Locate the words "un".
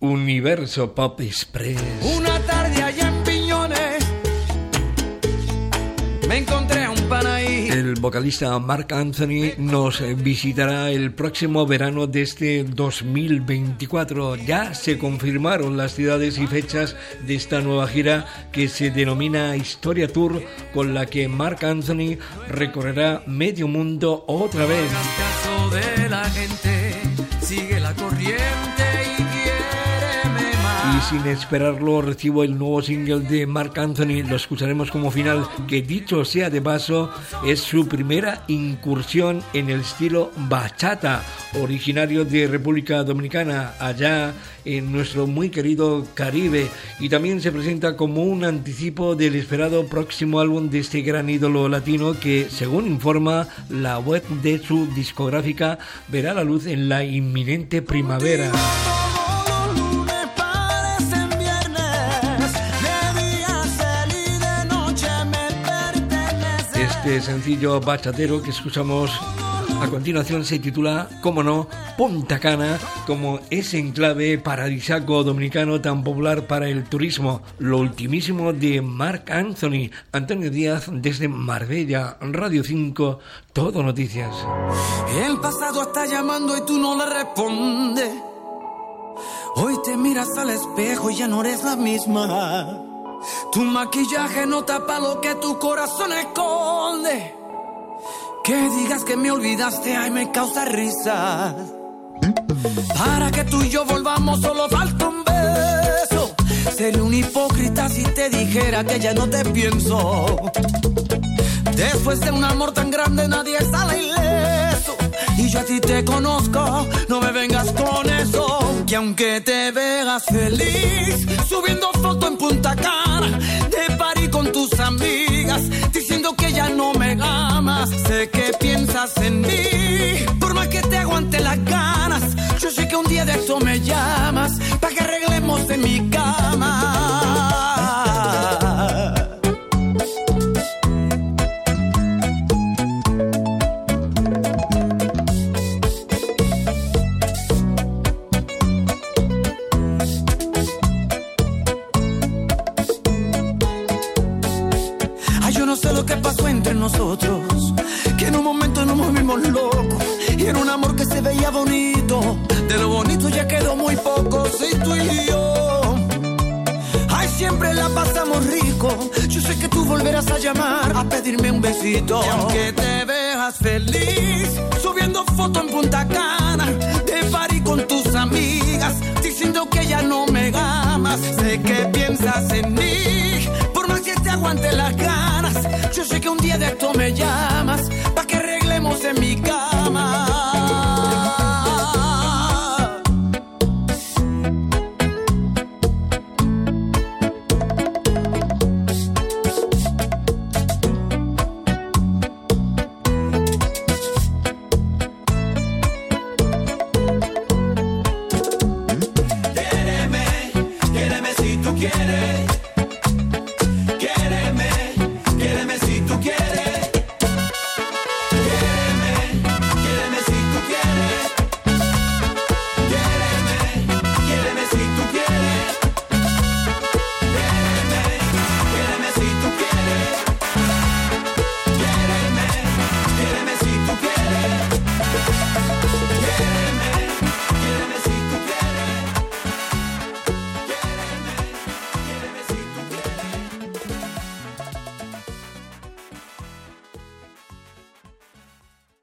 6.90-7.08, 48.22-48.44, 105.08-105.24, 107.02-107.14, 112.30-112.44, 158.36-158.44, 160.58-160.68, 171.50-171.60, 186.28-186.38